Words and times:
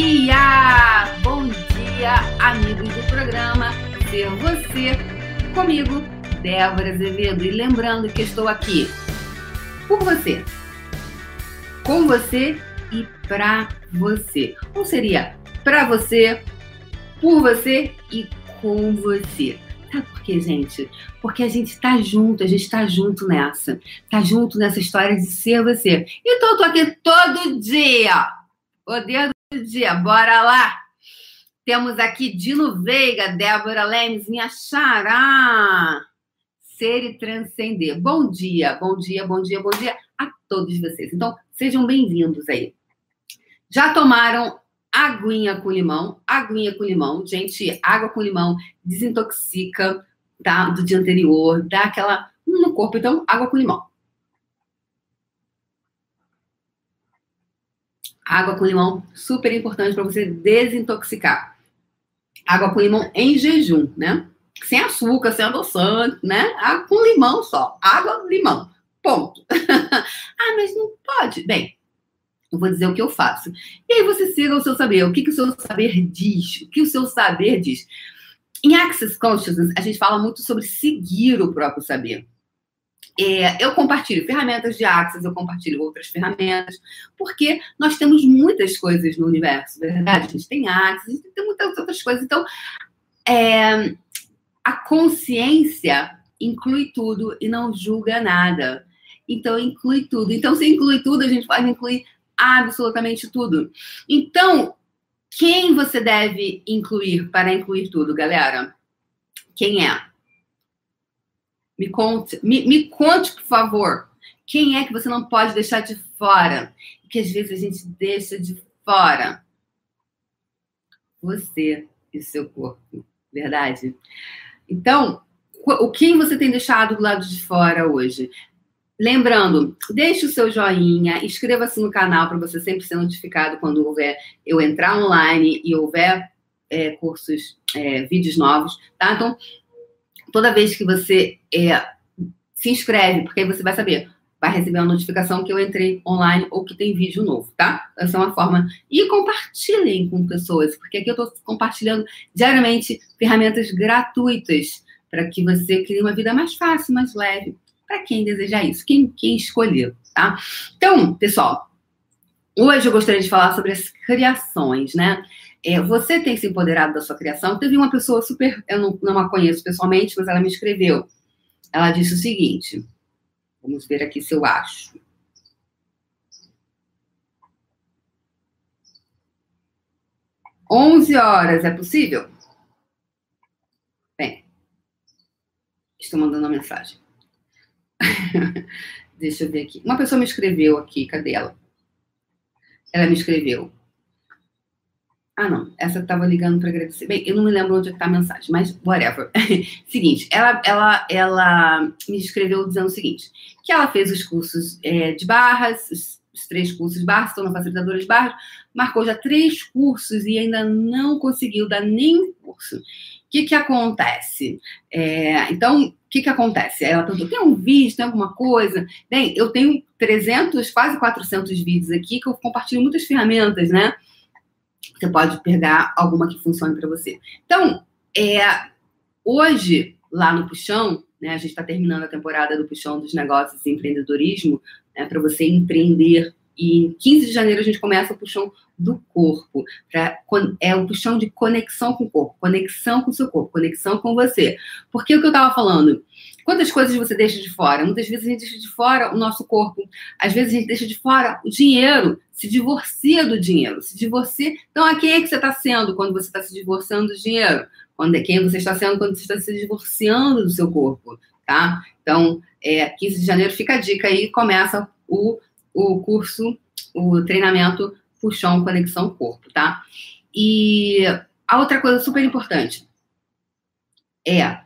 dia! 0.00 1.14
Bom 1.22 1.46
dia, 1.46 2.14
amigos 2.38 2.88
do 2.88 3.06
programa 3.10 3.70
Ser 4.08 4.30
Você, 4.30 4.96
comigo, 5.54 6.00
Débora 6.40 6.94
Azevedo. 6.94 7.44
E 7.44 7.50
lembrando 7.50 8.08
que 8.08 8.22
estou 8.22 8.48
aqui 8.48 8.88
por 9.86 10.02
você, 10.02 10.42
com 11.84 12.06
você 12.06 12.58
e 12.90 13.06
pra 13.28 13.68
você. 13.92 14.56
Ou 14.74 14.86
seria 14.86 15.36
pra 15.62 15.84
você, 15.84 16.42
por 17.20 17.42
você 17.42 17.92
e 18.10 18.26
com 18.62 18.96
você. 18.96 19.58
Sabe 19.92 20.06
por 20.06 20.22
quê, 20.22 20.40
gente? 20.40 20.88
Porque 21.20 21.42
a 21.42 21.48
gente 21.48 21.78
tá 21.78 22.00
junto, 22.00 22.42
a 22.42 22.46
gente 22.46 22.70
tá 22.70 22.86
junto 22.86 23.28
nessa. 23.28 23.78
Tá 24.10 24.22
junto 24.22 24.56
nessa 24.56 24.80
história 24.80 25.14
de 25.14 25.26
ser 25.26 25.62
você. 25.62 26.06
Então 26.24 26.52
eu 26.52 26.56
tô 26.56 26.64
aqui 26.64 26.96
todo 27.02 27.60
dia. 27.60 28.30
Poder 28.86 29.28
do 29.28 29.39
dia, 29.58 29.94
bora 29.94 30.42
lá! 30.42 30.78
Temos 31.64 31.98
aqui 31.98 32.32
Dino 32.32 32.80
Veiga, 32.84 33.32
Débora 33.32 33.82
Lemes, 33.82 34.28
minha 34.28 34.48
xará. 34.48 36.00
Ser 36.62 37.02
e 37.02 37.18
transcender. 37.18 38.00
Bom 38.00 38.30
dia, 38.30 38.76
bom 38.76 38.96
dia, 38.96 39.26
bom 39.26 39.42
dia, 39.42 39.60
bom 39.60 39.70
dia 39.70 39.96
a 40.16 40.30
todos 40.48 40.80
vocês. 40.80 41.12
Então, 41.12 41.34
sejam 41.50 41.84
bem-vindos 41.84 42.48
aí. 42.48 42.74
Já 43.68 43.92
tomaram 43.92 44.60
aguinha 44.92 45.60
com 45.60 45.72
limão, 45.72 46.20
aguinha 46.24 46.72
com 46.76 46.84
limão. 46.84 47.26
Gente, 47.26 47.76
água 47.82 48.08
com 48.08 48.22
limão 48.22 48.56
desintoxica, 48.84 50.06
tá? 50.44 50.70
Do 50.70 50.84
dia 50.84 50.98
anterior, 50.98 51.66
dá 51.68 51.80
aquela 51.80 52.30
no 52.46 52.72
corpo. 52.72 52.98
Então, 52.98 53.24
água 53.26 53.48
com 53.48 53.56
limão. 53.56 53.89
Água 58.30 58.54
com 58.56 58.64
limão, 58.64 59.02
super 59.12 59.52
importante 59.52 59.92
para 59.92 60.04
você 60.04 60.24
desintoxicar. 60.24 61.58
Água 62.46 62.72
com 62.72 62.80
limão 62.80 63.10
em 63.12 63.36
jejum, 63.36 63.92
né? 63.96 64.24
Sem 64.62 64.78
açúcar, 64.78 65.32
sem 65.32 65.44
adoçante, 65.44 66.24
né? 66.24 66.54
Água 66.60 66.86
com 66.86 67.02
limão 67.02 67.42
só. 67.42 67.76
Água, 67.82 68.24
limão. 68.28 68.70
Ponto. 69.02 69.44
ah, 69.50 70.56
mas 70.56 70.76
não 70.76 70.92
pode. 71.04 71.44
Bem, 71.44 71.76
eu 72.52 72.58
vou 72.60 72.70
dizer 72.70 72.86
o 72.86 72.94
que 72.94 73.02
eu 73.02 73.10
faço. 73.10 73.50
E 73.88 73.94
aí 73.94 74.04
você 74.04 74.32
siga 74.32 74.54
o 74.54 74.62
seu 74.62 74.76
saber. 74.76 75.02
O 75.02 75.12
que, 75.12 75.24
que 75.24 75.30
o 75.30 75.34
seu 75.34 75.50
saber 75.58 76.00
diz? 76.00 76.62
O 76.62 76.70
que 76.70 76.82
o 76.82 76.86
seu 76.86 77.06
saber 77.06 77.58
diz? 77.60 77.84
Em 78.62 78.76
Access 78.76 79.18
Consciousness, 79.18 79.74
a 79.76 79.80
gente 79.80 79.98
fala 79.98 80.22
muito 80.22 80.40
sobre 80.40 80.62
seguir 80.62 81.42
o 81.42 81.52
próprio 81.52 81.82
saber. 81.82 82.28
É, 83.18 83.62
eu 83.62 83.74
compartilho 83.74 84.24
ferramentas 84.26 84.76
de 84.76 84.84
Access, 84.84 85.24
eu 85.24 85.34
compartilho 85.34 85.82
outras 85.82 86.06
ferramentas, 86.08 86.80
porque 87.18 87.60
nós 87.78 87.98
temos 87.98 88.24
muitas 88.24 88.78
coisas 88.78 89.16
no 89.18 89.26
universo, 89.26 89.80
verdade? 89.80 90.26
A 90.26 90.30
gente 90.30 90.48
tem 90.48 90.68
Access, 90.68 91.10
a 91.10 91.14
gente 91.14 91.34
tem 91.34 91.44
muitas 91.44 91.76
outras 91.76 92.02
coisas. 92.02 92.22
Então, 92.24 92.44
é, 93.26 93.94
a 94.64 94.72
consciência 94.72 96.18
inclui 96.40 96.92
tudo 96.94 97.36
e 97.40 97.48
não 97.48 97.74
julga 97.74 98.20
nada. 98.20 98.86
Então, 99.28 99.58
inclui 99.58 100.04
tudo. 100.04 100.32
Então, 100.32 100.54
se 100.56 100.66
inclui 100.66 101.02
tudo, 101.02 101.22
a 101.22 101.28
gente 101.28 101.46
pode 101.46 101.68
incluir 101.68 102.04
absolutamente 102.36 103.28
tudo. 103.28 103.70
Então, 104.08 104.74
quem 105.30 105.74
você 105.74 106.00
deve 106.00 106.62
incluir 106.66 107.30
para 107.30 107.52
incluir 107.52 107.88
tudo, 107.90 108.14
galera? 108.14 108.74
Quem 109.54 109.86
é? 109.86 110.09
Me 111.80 111.88
conte, 111.88 112.38
me, 112.42 112.68
me 112.68 112.90
conte, 112.90 113.32
por 113.32 113.44
favor. 113.44 114.10
Quem 114.46 114.76
é 114.76 114.84
que 114.84 114.92
você 114.92 115.08
não 115.08 115.24
pode 115.24 115.54
deixar 115.54 115.80
de 115.80 115.94
fora? 116.18 116.74
Que 117.08 117.20
às 117.20 117.30
vezes 117.30 117.52
a 117.52 117.56
gente 117.56 117.86
deixa 117.98 118.38
de 118.38 118.62
fora. 118.84 119.42
Você 121.22 121.88
e 122.12 122.20
seu 122.20 122.50
corpo, 122.50 123.02
verdade? 123.32 123.96
Então, 124.68 125.22
o 125.64 125.90
quem 125.90 126.18
você 126.18 126.36
tem 126.36 126.50
deixado 126.50 126.96
do 126.96 127.02
lado 127.02 127.26
de 127.26 127.42
fora 127.46 127.90
hoje? 127.90 128.30
Lembrando, 129.00 129.74
deixe 129.88 130.26
o 130.26 130.30
seu 130.30 130.50
joinha, 130.50 131.24
inscreva-se 131.24 131.80
no 131.80 131.90
canal 131.90 132.28
para 132.28 132.36
você 132.36 132.60
sempre 132.60 132.84
ser 132.84 132.96
notificado 132.96 133.58
quando 133.58 133.86
houver 133.86 134.18
eu 134.44 134.60
entrar 134.60 134.98
online 135.02 135.62
e 135.64 135.74
houver 135.74 136.30
é, 136.68 136.90
cursos, 136.90 137.58
é, 137.74 138.02
vídeos 138.02 138.36
novos, 138.36 138.78
tá? 138.98 139.14
Então, 139.14 139.38
toda 140.32 140.52
vez 140.52 140.76
que 140.76 140.84
você 140.84 141.38
é, 141.54 141.82
se 142.54 142.70
inscreve, 142.70 143.22
porque 143.22 143.40
aí 143.40 143.46
você 143.46 143.62
vai 143.62 143.74
saber, 143.74 144.10
vai 144.40 144.50
receber 144.52 144.78
uma 144.78 144.92
notificação 144.92 145.44
que 145.44 145.52
eu 145.52 145.58
entrei 145.58 146.00
online 146.06 146.46
ou 146.50 146.64
que 146.64 146.74
tem 146.74 146.94
vídeo 146.94 147.22
novo, 147.22 147.52
tá? 147.56 147.90
Essa 147.98 148.16
é 148.16 148.20
uma 148.20 148.34
forma. 148.34 148.66
E 148.90 149.06
compartilhem 149.06 150.08
com 150.08 150.26
pessoas, 150.26 150.76
porque 150.76 150.98
aqui 150.98 151.10
eu 151.10 151.14
estou 151.14 151.32
compartilhando 151.44 152.04
diariamente 152.34 153.00
ferramentas 153.18 153.70
gratuitas 153.70 154.84
para 155.10 155.28
que 155.28 155.42
você 155.42 155.82
crie 155.84 156.00
uma 156.00 156.14
vida 156.14 156.32
mais 156.32 156.54
fácil, 156.54 156.94
mais 156.94 157.14
leve 157.14 157.56
para 157.86 158.04
quem 158.04 158.24
desejar 158.24 158.64
isso, 158.64 158.86
quem, 158.86 159.08
quem 159.08 159.36
escolher, 159.36 159.96
tá? 160.14 160.38
Então, 160.76 161.12
pessoal, 161.14 161.68
hoje 162.56 162.86
eu 162.86 162.92
gostaria 162.92 163.20
de 163.20 163.28
falar 163.28 163.54
sobre 163.56 163.72
as 163.72 163.90
criações, 164.06 164.94
né? 164.94 165.24
É, 165.64 165.80
você 165.80 166.20
tem 166.22 166.36
se 166.36 166.46
empoderado 166.46 166.94
da 166.94 167.00
sua 167.00 167.16
criação. 167.16 167.58
Teve 167.58 167.76
uma 167.76 167.90
pessoa 167.90 168.22
super, 168.22 168.64
eu 168.68 168.78
não, 168.80 168.98
não 169.02 169.18
a 169.18 169.28
conheço 169.28 169.62
pessoalmente, 169.62 170.14
mas 170.16 170.26
ela 170.26 170.40
me 170.40 170.48
escreveu. 170.48 171.06
Ela 171.72 171.92
disse 171.92 172.14
o 172.14 172.16
seguinte: 172.16 172.84
vamos 173.62 173.86
ver 173.86 174.02
aqui 174.02 174.22
se 174.22 174.34
eu 174.34 174.44
acho. 174.44 174.98
Onze 180.70 181.16
horas, 181.16 181.64
é 181.64 181.70
possível? 181.70 182.30
Bem, 184.16 184.44
estou 185.98 186.20
mandando 186.20 186.46
uma 186.46 186.56
mensagem. 186.56 186.98
Deixa 189.18 189.44
eu 189.44 189.50
ver 189.50 189.62
aqui. 189.62 189.82
Uma 189.84 189.98
pessoa 189.98 190.18
me 190.18 190.24
escreveu 190.24 190.78
aqui, 190.78 191.06
cadê 191.06 191.34
ela? 191.34 191.58
Ela 192.92 193.06
me 193.06 193.14
escreveu. 193.14 193.72
Ah, 195.40 195.48
não. 195.48 195.72
Essa 195.78 196.00
estava 196.00 196.26
ligando 196.26 196.60
para 196.60 196.68
agradecer. 196.68 197.06
Bem, 197.06 197.22
eu 197.26 197.34
não 197.34 197.44
me 197.44 197.50
lembro 197.50 197.78
onde 197.78 197.88
é 197.88 197.92
está 197.92 198.04
a 198.04 198.10
mensagem, 198.10 198.50
mas 198.50 198.78
whatever. 198.84 199.30
seguinte, 199.88 200.28
ela, 200.30 200.60
ela, 200.62 201.06
ela 201.10 201.92
me 202.06 202.18
escreveu 202.18 202.68
dizendo 202.68 202.88
o 202.88 202.90
seguinte: 202.90 203.30
que 203.64 203.72
ela 203.72 203.88
fez 203.88 204.12
os 204.12 204.22
cursos 204.22 204.78
é, 204.82 205.12
de 205.12 205.24
barras, 205.24 205.90
os, 205.90 206.20
os, 206.34 206.46
três 206.46 206.72
cursos 206.72 207.00
de 207.00 207.06
barras, 207.06 207.30
estou 207.30 207.44
na 207.44 207.52
facilitadora 207.52 207.98
de 207.98 208.04
barras, 208.04 208.34
marcou 208.74 209.02
já 209.02 209.14
três 209.14 209.62
cursos 209.62 210.26
e 210.26 210.38
ainda 210.38 210.62
não 210.62 211.18
conseguiu 211.18 211.66
dar 211.66 211.80
nenhum 211.80 212.34
curso. 212.42 212.76
O 212.76 212.82
que, 213.30 213.44
que 213.44 213.54
acontece? 213.54 214.60
É, 214.92 215.50
então, 215.50 215.94
que, 216.10 216.20
que 216.20 216.28
acontece? 216.28 216.84
Ela 216.84 217.04
perguntou: 217.04 217.28
tem 217.28 217.40
um 217.40 217.54
vídeo, 217.54 217.96
tem 217.96 218.04
alguma 218.04 218.34
coisa? 218.34 218.84
Bem, 219.08 219.32
eu 219.36 219.50
tenho 219.50 219.82
300, 219.96 220.70
quase 220.70 220.98
400 220.98 221.58
vídeos 221.62 221.92
aqui 221.92 222.20
que 222.20 222.28
eu 222.28 222.34
compartilho 222.34 222.82
muitas 222.82 223.04
ferramentas, 223.04 223.70
né? 223.70 223.94
Você 224.98 225.08
pode 225.08 225.42
pegar 225.42 225.94
alguma 225.96 226.28
que 226.28 226.42
funcione 226.42 226.78
para 226.78 226.88
você. 226.88 227.18
Então, 227.44 227.84
é, 228.16 228.40
hoje, 229.24 229.96
lá 230.10 230.32
no 230.32 230.48
Puxão, 230.48 231.02
né, 231.20 231.30
a 231.30 231.38
gente 231.38 231.50
está 231.50 231.62
terminando 231.62 232.04
a 232.04 232.08
temporada 232.08 232.56
do 232.56 232.66
Puxão 232.66 233.00
dos 233.00 233.14
Negócios 233.14 233.64
e 233.64 233.70
Empreendedorismo, 233.70 234.60
né, 234.96 235.06
para 235.06 235.20
você 235.20 235.46
empreender. 235.46 236.34
E 236.58 236.84
em 236.84 236.92
15 236.92 237.26
de 237.26 237.32
janeiro 237.32 237.60
a 237.60 237.64
gente 237.64 237.80
começa 237.80 238.12
o 238.12 238.18
Puxão 238.18 238.52
do 238.80 239.02
corpo. 239.12 239.64
Pra, 239.92 240.18
é 240.58 240.74
o 240.74 240.86
puxão 240.86 241.18
de 241.18 241.30
conexão 241.30 241.92
com 241.92 242.04
o 242.04 242.10
corpo, 242.10 242.36
conexão 242.40 243.02
com 243.02 243.10
o 243.10 243.14
seu 243.14 243.28
corpo, 243.28 243.52
conexão 243.52 243.98
com 243.98 244.14
você. 244.14 244.56
Porque 244.90 245.14
o 245.14 245.20
que 245.20 245.26
eu 245.26 245.30
estava 245.30 245.54
falando? 245.54 246.02
Quantas 246.44 246.70
coisas 246.70 246.96
você 246.96 247.14
deixa 247.14 247.40
de 247.40 247.50
fora? 247.50 247.84
Muitas 247.84 248.08
vezes 248.08 248.26
a 248.26 248.30
gente 248.30 248.40
deixa 248.40 248.58
de 248.58 248.68
fora 248.68 249.14
o 249.14 249.18
nosso 249.18 249.44
corpo. 249.44 249.88
Às 250.18 250.32
vezes 250.32 250.52
a 250.52 250.56
gente 250.56 250.66
deixa 250.66 250.86
de 250.86 250.98
fora 250.98 251.40
o 251.44 251.50
dinheiro, 251.50 252.20
se 252.32 252.48
divorcia 252.48 253.26
do 253.26 253.38
dinheiro, 253.40 253.82
se 253.82 253.96
divorcia. 253.96 254.54
Então, 254.70 254.84
a 254.84 254.98
quem 254.98 255.12
é 255.12 255.20
que 255.20 255.28
você 255.28 255.36
está 255.36 255.52
sendo 255.52 255.94
quando 255.94 256.12
você 256.12 256.26
está 256.26 256.42
se 256.42 256.54
divorciando 256.54 257.08
do 257.08 257.16
dinheiro? 257.16 257.66
Quando 257.96 258.14
é 258.14 258.20
quem 258.20 258.42
você 258.42 258.56
está 258.56 258.74
sendo 258.74 258.98
quando 258.98 259.14
você 259.14 259.22
está 259.22 259.38
se 259.38 259.52
divorciando 259.52 260.42
do 260.42 260.50
seu 260.50 260.70
corpo, 260.70 261.18
tá? 261.46 261.82
Então, 262.02 262.40
é, 262.62 262.88
15 262.88 263.20
de 263.20 263.26
janeiro 263.26 263.52
fica 263.52 263.74
a 263.74 263.80
dica 263.80 264.08
aí, 264.08 264.30
começa 264.30 264.88
o, 265.06 265.38
o 265.74 266.00
curso, 266.00 266.58
o 266.94 267.22
treinamento 267.24 267.94
puxão, 268.20 268.64
conexão 268.64 269.10
corpo, 269.10 269.52
tá? 269.52 269.82
E 270.34 271.04
a 271.46 271.58
outra 271.58 271.80
coisa 271.80 271.98
super 271.98 272.22
importante 272.22 272.88
é 274.26 274.60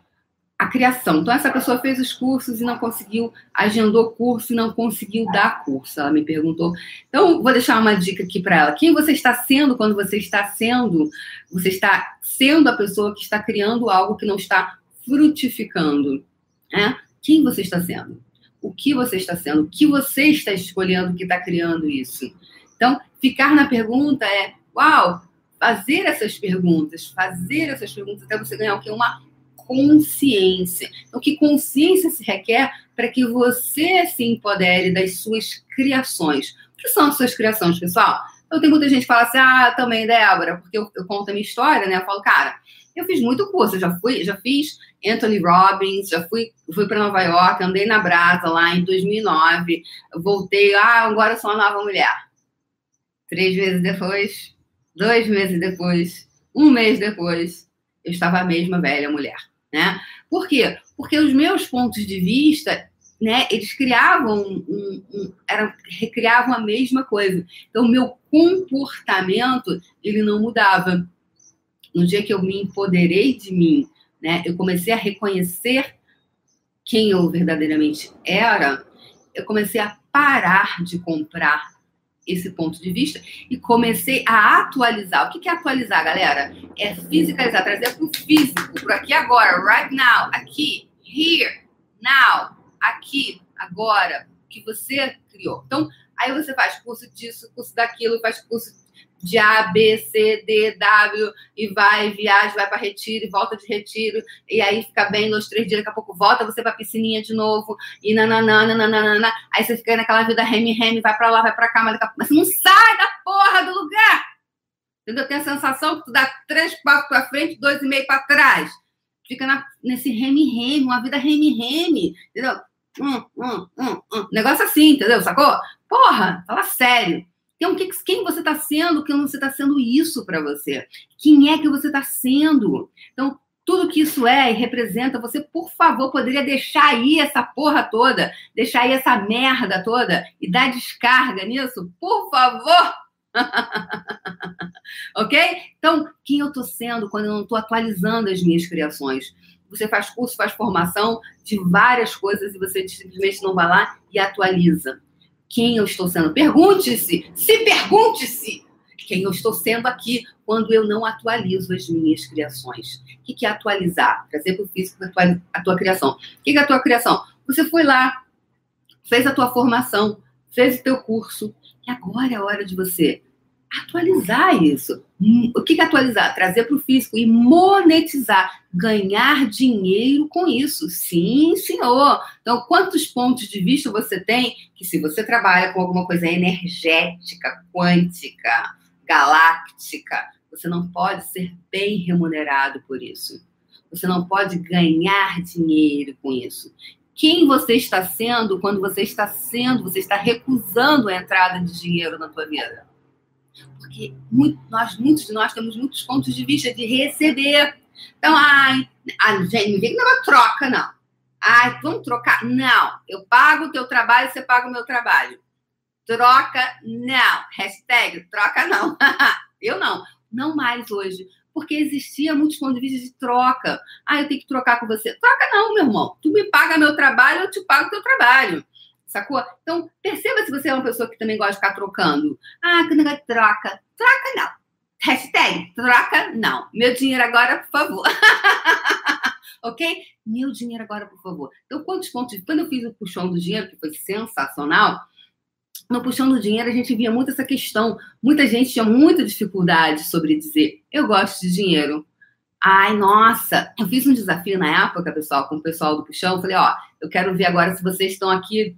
a 0.58 0.66
criação. 0.66 1.20
Então, 1.20 1.34
essa 1.34 1.50
pessoa 1.50 1.80
fez 1.80 1.98
os 1.98 2.12
cursos 2.12 2.60
e 2.60 2.64
não 2.64 2.78
conseguiu, 2.78 3.32
agendou 3.52 4.12
curso 4.12 4.52
e 4.52 4.56
não 4.56 4.72
conseguiu 4.72 5.26
dar 5.26 5.64
curso. 5.64 6.00
Ela 6.00 6.12
me 6.12 6.24
perguntou. 6.24 6.72
Então, 7.08 7.42
vou 7.42 7.52
deixar 7.52 7.80
uma 7.80 7.94
dica 7.94 8.22
aqui 8.22 8.40
para 8.40 8.56
ela. 8.56 8.72
Quem 8.72 8.92
você 8.92 9.12
está 9.12 9.34
sendo 9.34 9.76
quando 9.76 9.94
você 9.94 10.16
está 10.16 10.46
sendo? 10.48 11.10
Você 11.50 11.68
está 11.68 12.16
sendo 12.22 12.68
a 12.68 12.76
pessoa 12.76 13.14
que 13.14 13.22
está 13.22 13.42
criando 13.42 13.90
algo 13.90 14.16
que 14.16 14.26
não 14.26 14.36
está 14.36 14.78
frutificando. 15.04 16.24
Né? 16.72 16.96
Quem 17.20 17.42
você 17.42 17.62
está 17.62 17.80
sendo? 17.80 18.22
O 18.62 18.72
que 18.72 18.94
você 18.94 19.16
está 19.16 19.36
sendo? 19.36 19.62
O 19.62 19.68
que 19.68 19.86
você 19.86 20.24
está 20.24 20.52
escolhendo 20.52 21.14
que 21.14 21.24
está 21.24 21.40
criando 21.40 21.88
isso? 21.90 22.32
Então, 22.76 23.00
ficar 23.20 23.54
na 23.54 23.66
pergunta 23.66 24.24
é 24.24 24.54
Uau! 24.76 25.22
Fazer 25.58 26.00
essas 26.00 26.38
perguntas, 26.38 27.06
fazer 27.06 27.68
essas 27.70 27.92
perguntas 27.92 28.24
até 28.24 28.36
você 28.36 28.56
ganhar 28.56 28.74
o 28.74 28.80
que? 28.80 28.90
Uma 28.90 29.22
consciência. 29.66 30.90
Então, 31.08 31.20
que 31.20 31.37
consciência 31.37 32.11
se 32.11 32.22
requer 32.25 32.70
para 32.94 33.08
que 33.08 33.26
você 33.26 34.06
se 34.06 34.25
empodere 34.25 34.93
das 34.93 35.20
suas 35.20 35.64
criações? 35.75 36.50
O 36.50 36.76
que 36.76 36.88
são 36.88 37.06
as 37.06 37.16
suas 37.16 37.34
criações, 37.34 37.78
pessoal? 37.78 38.20
Então, 38.46 38.61
tem 38.61 38.70
muita 38.70 38.88
gente 38.88 39.02
que 39.02 39.06
fala 39.06 39.22
assim, 39.22 39.38
ah, 39.38 39.72
também, 39.76 40.06
Débora, 40.06 40.58
porque 40.58 40.78
eu, 40.78 40.90
eu 40.94 41.06
conto 41.06 41.31
a 41.31 41.32
minha 41.32 41.44
história, 41.44 41.87
né? 41.87 41.96
Eu 41.96 42.05
falo, 42.05 42.22
cara, 42.22 42.56
eu 42.94 43.05
fiz 43.05 43.20
muito 43.20 43.50
curso, 43.50 43.76
eu 43.76 43.81
já 43.81 43.99
fui, 43.99 44.22
já 44.25 44.37
fiz 44.37 44.78
Anthony 45.05 45.38
Robbins, 45.38 46.08
já 46.08 46.26
fui, 46.28 46.52
fui 46.72 46.87
para 46.87 46.99
Nova 46.99 47.20
York, 47.20 47.62
andei 47.62 47.87
na 47.87 47.99
Brasa 47.99 48.49
lá 48.49 48.75
em 48.75 48.84
2009, 48.84 49.82
voltei, 50.16 50.75
ah, 50.75 51.02
agora 51.02 51.34
eu 51.34 51.38
sou 51.38 51.50
uma 51.50 51.64
nova 51.64 51.82
mulher. 51.82 52.12
Três 53.28 53.56
meses 53.56 53.82
depois, 53.82 54.55
dois 54.94 55.26
meses 55.26 55.58
depois, 55.58 56.28
um 56.55 56.70
mês 56.70 56.99
depois, 56.99 57.69
eu 58.05 58.12
estava 58.12 58.38
a 58.38 58.44
mesma 58.44 58.81
velha 58.81 59.11
mulher, 59.11 59.37
né? 59.75 60.00
Por 60.31 60.47
quê? 60.47 60.79
Porque 60.97 61.19
os 61.19 61.32
meus 61.32 61.67
pontos 61.67 62.06
de 62.06 62.21
vista, 62.21 62.88
né, 63.21 63.49
eles 63.50 63.73
criavam 63.73 64.41
um, 64.69 65.03
um, 65.12 65.32
eram, 65.49 65.73
recriavam 65.99 66.55
a 66.55 66.61
mesma 66.61 67.03
coisa. 67.03 67.44
Então, 67.69 67.85
o 67.85 67.88
meu 67.88 68.17
comportamento, 68.31 69.82
ele 70.03 70.23
não 70.23 70.41
mudava 70.41 71.05
no 71.93 72.06
dia 72.06 72.23
que 72.23 72.32
eu 72.32 72.41
me 72.41 72.62
empoderei 72.62 73.37
de 73.37 73.53
mim, 73.53 73.88
né, 74.23 74.44
eu 74.47 74.56
comecei 74.56 74.93
a 74.93 74.97
reconhecer 74.97 75.97
quem 76.85 77.11
eu 77.11 77.29
verdadeiramente 77.29 78.12
era, 78.25 78.87
eu 79.35 79.44
comecei 79.44 79.81
a 79.81 79.99
parar 80.12 80.85
de 80.85 81.00
comprar 81.00 81.74
esse 82.26 82.50
ponto 82.50 82.81
de 82.81 82.93
vista 82.93 83.21
e 83.50 83.56
comecei 83.56 84.25
a 84.26 84.62
atualizar. 84.62 85.26
O 85.29 85.41
que 85.41 85.49
é 85.49 85.53
atualizar, 85.53 86.05
galera? 86.05 86.55
É 86.79 86.94
fisicalizar, 86.94 87.65
trazer 87.65 87.94
para 87.94 88.05
o 88.05 88.11
físico, 88.15 88.73
para 88.82 88.97
aqui 88.97 89.12
agora, 89.12 89.61
right 89.65 89.94
now, 89.94 90.31
aqui, 90.32 90.88
here, 91.05 91.62
now, 92.00 92.56
aqui, 92.81 93.41
agora, 93.56 94.29
que 94.49 94.62
você 94.62 95.17
criou. 95.31 95.62
Então, 95.67 95.88
aí 96.19 96.32
você 96.32 96.55
faz 96.55 96.79
curso 96.81 97.11
disso, 97.12 97.50
curso 97.55 97.75
daquilo, 97.75 98.21
faz 98.21 98.41
curso 98.43 98.83
de 99.25 99.38
A, 99.38 99.73
B, 99.73 99.97
C, 99.99 100.44
D, 100.47 100.76
W, 100.79 101.32
e 101.56 101.73
vai, 101.73 102.11
viaja, 102.11 102.55
vai 102.55 102.69
para 102.69 102.76
retiro, 102.76 103.25
e 103.25 103.31
volta 103.31 103.56
de 103.56 103.67
retiro, 103.67 104.23
e 104.49 104.61
aí 104.61 104.82
fica 104.82 105.09
bem 105.09 105.31
nos 105.31 105.49
três 105.49 105.67
dias, 105.67 105.81
daqui 105.81 105.91
a 105.91 105.94
pouco 105.94 106.15
volta 106.15 106.44
você 106.44 106.62
para 106.62 106.73
piscininha 106.73 107.23
de 107.23 107.35
novo, 107.35 107.76
e 108.03 108.15
nananã, 108.15 108.67
nananana, 108.67 109.32
aí 109.53 109.65
você 109.65 109.76
fica 109.76 109.97
naquela 109.97 110.25
vida 110.25 110.43
reme-reme, 110.43 111.00
vai 111.00 111.17
para 111.17 111.31
lá, 111.31 111.43
vai 111.43 111.55
para 111.55 111.73
cá, 111.73 111.82
mas, 111.82 111.99
daqui 111.99 112.05
a... 112.05 112.15
mas 112.19 112.31
não 112.31 112.44
sai 112.44 112.97
da 112.99 113.09
porra 113.25 113.65
do 113.65 113.73
lugar! 113.73 114.35
Entendeu? 115.03 115.26
Tem 115.26 115.38
a 115.38 115.44
sensação 115.44 115.99
que 115.99 116.06
tu 116.06 116.12
dá 116.12 116.31
três 116.47 116.81
passos 116.82 117.09
para 117.09 117.29
frente, 117.29 117.61
dois 117.61 117.82
e 117.82 117.87
meio 117.87 118.06
para 118.06 118.23
trás. 118.23 118.71
Fica 119.26 119.47
na, 119.47 119.65
nesse 119.82 120.11
reme-reme, 120.11 120.85
uma 120.85 121.03
vida 121.03 121.17
reme-reme, 121.17 122.15
entendeu? 122.31 122.61
Hum, 123.00 123.25
hum, 123.37 123.67
hum, 123.79 124.03
hum. 124.12 124.29
Negócio 124.32 124.65
assim, 124.65 124.91
entendeu? 124.93 125.21
Sacou? 125.21 125.56
Porra, 125.88 126.44
fala 126.47 126.62
sério. 126.62 127.26
Então, 127.64 127.75
que, 127.75 127.88
quem 128.05 128.22
você 128.22 128.40
está 128.40 128.55
sendo, 128.56 129.02
quem 129.02 129.19
você 129.22 129.38
está 129.38 129.50
sendo 129.50 129.81
isso 129.81 130.26
para 130.26 130.38
você? 130.43 130.87
Quem 131.16 131.50
é 131.50 131.56
que 131.56 131.66
você 131.66 131.87
está 131.87 132.02
sendo? 132.02 132.90
Então, 133.14 133.38
tudo 133.64 133.88
que 133.88 134.02
isso 134.02 134.26
é 134.26 134.52
e 134.52 134.55
representa, 134.55 135.19
você, 135.19 135.40
por 135.40 135.72
favor, 135.72 136.12
poderia 136.12 136.44
deixar 136.44 136.90
aí 136.90 137.19
essa 137.19 137.43
porra 137.43 137.82
toda, 137.82 138.31
deixar 138.55 138.82
aí 138.82 138.93
essa 138.93 139.16
merda 139.16 139.82
toda 139.82 140.26
e 140.38 140.50
dar 140.50 140.70
descarga 140.70 141.43
nisso? 141.46 141.90
Por 141.99 142.28
favor! 142.28 142.94
ok? 145.16 145.56
Então, 145.78 146.06
quem 146.22 146.40
eu 146.40 146.49
estou 146.49 146.64
sendo 146.64 147.08
quando 147.08 147.25
eu 147.25 147.32
não 147.32 147.43
estou 147.44 147.56
atualizando 147.56 148.28
as 148.28 148.43
minhas 148.43 148.66
criações? 148.66 149.34
Você 149.70 149.88
faz 149.88 150.11
curso, 150.11 150.37
faz 150.37 150.52
formação 150.52 151.19
de 151.43 151.58
várias 151.70 152.14
coisas 152.14 152.55
e 152.55 152.58
você 152.58 152.87
simplesmente 152.87 153.43
não 153.43 153.55
vai 153.55 153.66
lá 153.66 153.99
e 154.12 154.19
atualiza 154.19 155.00
quem 155.54 155.76
eu 155.76 155.84
estou 155.84 156.08
sendo. 156.08 156.32
Pergunte-se, 156.32 157.30
se 157.32 157.58
pergunte-se 157.64 158.66
quem 159.06 159.22
eu 159.22 159.30
estou 159.30 159.52
sendo 159.52 159.86
aqui 159.86 160.24
quando 160.44 160.74
eu 160.74 160.84
não 160.84 161.06
atualizo 161.06 161.72
as 161.72 161.88
minhas 161.88 162.26
criações. 162.26 163.04
O 163.20 163.34
que 163.34 163.46
é 163.46 163.48
atualizar? 163.48 164.26
Trazer 164.28 164.54
para 164.54 164.64
o 164.64 164.68
físico 164.68 165.04
a 165.52 165.62
tua, 165.62 165.76
criação. 165.76 166.10
O 166.10 166.42
que 166.42 166.58
é 166.58 166.60
a 166.60 166.66
tua 166.66 166.82
criação? 166.82 167.22
Você 167.46 167.64
foi 167.66 167.84
lá, 167.84 168.24
fez 169.04 169.28
a 169.28 169.32
tua 169.32 169.52
formação, 169.52 170.20
fez 170.50 170.80
o 170.80 170.82
teu 170.82 170.96
curso, 170.96 171.54
e 171.86 171.90
agora 171.90 172.32
é 172.32 172.36
a 172.36 172.42
hora 172.44 172.64
de 172.64 172.74
você 172.74 173.22
atualizar 173.82 174.62
isso. 174.62 175.05
O 175.56 175.62
que 175.62 175.81
é 175.81 175.85
atualizar? 175.85 176.35
Trazer 176.35 176.65
para 176.65 176.76
o 176.76 176.81
físico 176.81 177.17
e 177.17 177.26
monetizar, 177.26 178.50
ganhar 178.73 179.49
dinheiro 179.49 180.29
com 180.29 180.47
isso. 180.47 180.88
Sim, 180.91 181.56
senhor. 181.56 182.21
Então, 182.41 182.62
quantos 182.69 183.06
pontos 183.06 183.49
de 183.49 183.61
vista 183.61 183.91
você 183.91 184.21
tem 184.21 184.55
que, 184.75 184.85
se 184.85 185.00
você 185.00 185.25
trabalha 185.25 185.73
com 185.73 185.81
alguma 185.81 186.06
coisa 186.06 186.26
energética, 186.26 187.65
quântica, 187.73 188.75
galáctica, 189.06 190.29
você 190.50 190.69
não 190.69 190.88
pode 190.88 191.26
ser 191.31 191.53
bem 191.71 191.99
remunerado 191.99 192.82
por 192.87 193.03
isso. 193.03 193.44
Você 193.91 194.06
não 194.06 194.26
pode 194.26 194.59
ganhar 194.59 195.43
dinheiro 195.43 196.17
com 196.21 196.32
isso. 196.32 196.75
Quem 197.15 197.47
você 197.47 197.75
está 197.75 198.05
sendo 198.05 198.61
quando 198.61 198.81
você 198.81 199.03
está 199.03 199.29
sendo, 199.29 199.85
você 199.85 200.00
está 200.00 200.17
recusando 200.17 201.09
a 201.09 201.15
entrada 201.15 201.65
de 201.65 201.81
dinheiro 201.81 202.19
na 202.19 202.29
tua 202.29 202.47
vida? 202.47 202.85
Porque 203.94 204.12
muito, 204.31 204.61
nós, 204.69 204.99
muitos 204.99 205.26
de 205.26 205.32
nós 205.32 205.52
temos 205.52 205.76
muitos 205.76 206.02
pontos 206.02 206.35
de 206.35 206.44
vista 206.44 206.75
de 206.75 206.85
receber. 206.85 207.76
Então, 208.19 208.35
ai, 208.37 208.88
a 209.20 209.37
gente 209.44 209.73
não 209.73 209.81
vem 209.81 209.96
que 209.96 210.23
troca, 210.25 210.69
não. 210.69 210.91
Ai, 211.41 211.79
vamos 211.81 212.02
trocar? 212.02 212.44
Não. 212.44 212.99
Eu 213.08 213.25
pago 213.26 213.67
o 213.67 213.73
teu 213.73 213.87
trabalho, 213.87 214.31
você 214.32 214.43
paga 214.43 214.67
o 214.67 214.73
meu 214.73 214.85
trabalho. 214.85 215.38
Troca, 216.05 216.79
não. 216.82 217.44
Hashtag, 217.56 218.29
troca 218.31 218.67
não. 218.67 218.96
eu 219.62 219.79
não. 219.79 220.02
Não 220.32 220.56
mais 220.56 220.90
hoje. 220.90 221.29
Porque 221.52 221.75
existia 221.75 222.35
muitos 222.35 222.56
pontos 222.56 222.75
de 222.75 222.81
vista 222.81 223.06
de 223.06 223.14
troca. 223.14 223.81
Ah, 224.05 224.20
eu 224.20 224.29
tenho 224.29 224.40
que 224.40 224.49
trocar 224.49 224.81
com 224.81 224.88
você. 224.88 225.14
Troca 225.14 225.49
não, 225.52 225.73
meu 225.73 225.85
irmão. 225.85 226.17
Tu 226.20 226.32
me 226.32 226.44
paga 226.44 226.76
meu 226.76 226.97
trabalho, 226.97 227.43
eu 227.43 227.50
te 227.50 227.61
pago 227.61 227.87
o 227.87 227.90
teu 227.90 228.02
trabalho. 228.02 228.64
Sacou? 229.14 229.40
Então, 229.62 229.88
perceba 230.02 230.44
se 230.44 230.50
você 230.50 230.68
é 230.68 230.75
uma 230.75 230.83
pessoa 230.83 231.09
que 231.09 231.16
também 231.16 231.38
gosta 231.38 231.52
de 231.52 231.59
ficar 231.59 231.73
trocando. 231.73 232.37
Ah, 232.61 232.85
que 232.88 232.97
negócio 232.97 233.21
de 233.21 233.26
troca. 233.26 233.80
Troca 233.97 234.33
não. 234.35 234.49
Hashtag, 235.04 235.73
troca 235.73 236.33
não. 236.35 236.68
Meu 236.75 236.92
dinheiro 236.94 237.23
agora, 237.23 237.59
por 237.59 237.71
favor. 237.71 238.04
ok? 239.62 239.99
Meu 240.26 240.50
dinheiro 240.50 240.83
agora, 240.83 241.06
por 241.06 241.23
favor. 241.23 241.50
Então, 241.64 241.85
quantos 241.85 242.09
pontos? 242.09 242.37
Quando 242.44 242.61
eu 242.61 242.68
fiz 242.68 242.85
o 242.85 242.92
puxão 242.92 243.30
do 243.30 243.38
dinheiro, 243.38 243.68
que 243.68 243.76
foi 243.76 243.94
sensacional, 243.94 244.99
no 245.88 246.02
puxão 246.02 246.28
do 246.28 246.40
dinheiro 246.40 246.68
a 246.68 246.73
gente 246.73 246.92
via 246.97 247.12
muito 247.12 247.30
essa 247.30 247.44
questão. 247.44 247.97
Muita 248.21 248.49
gente 248.49 248.73
tinha 248.73 248.85
muita 248.85 249.25
dificuldade 249.25 250.02
sobre 250.11 250.37
dizer, 250.37 250.83
eu 250.90 251.06
gosto 251.06 251.42
de 251.42 251.52
dinheiro. 251.52 252.04
Ai, 252.61 252.97
nossa, 252.97 253.73
eu 253.78 253.87
fiz 253.87 254.09
um 254.09 254.14
desafio 254.14 254.59
na 254.59 254.87
época, 254.87 255.12
pessoal, 255.12 255.49
com 255.49 255.54
o 255.54 255.62
pessoal 255.62 255.99
do 255.99 256.04
puxão. 256.04 256.40
Falei, 256.40 256.56
ó, 256.56 256.75
eu 257.00 257.09
quero 257.09 257.37
ver 257.37 257.44
agora 257.44 257.76
se 257.76 257.83
vocês 257.83 258.14
estão 258.14 258.28
aqui 258.28 258.76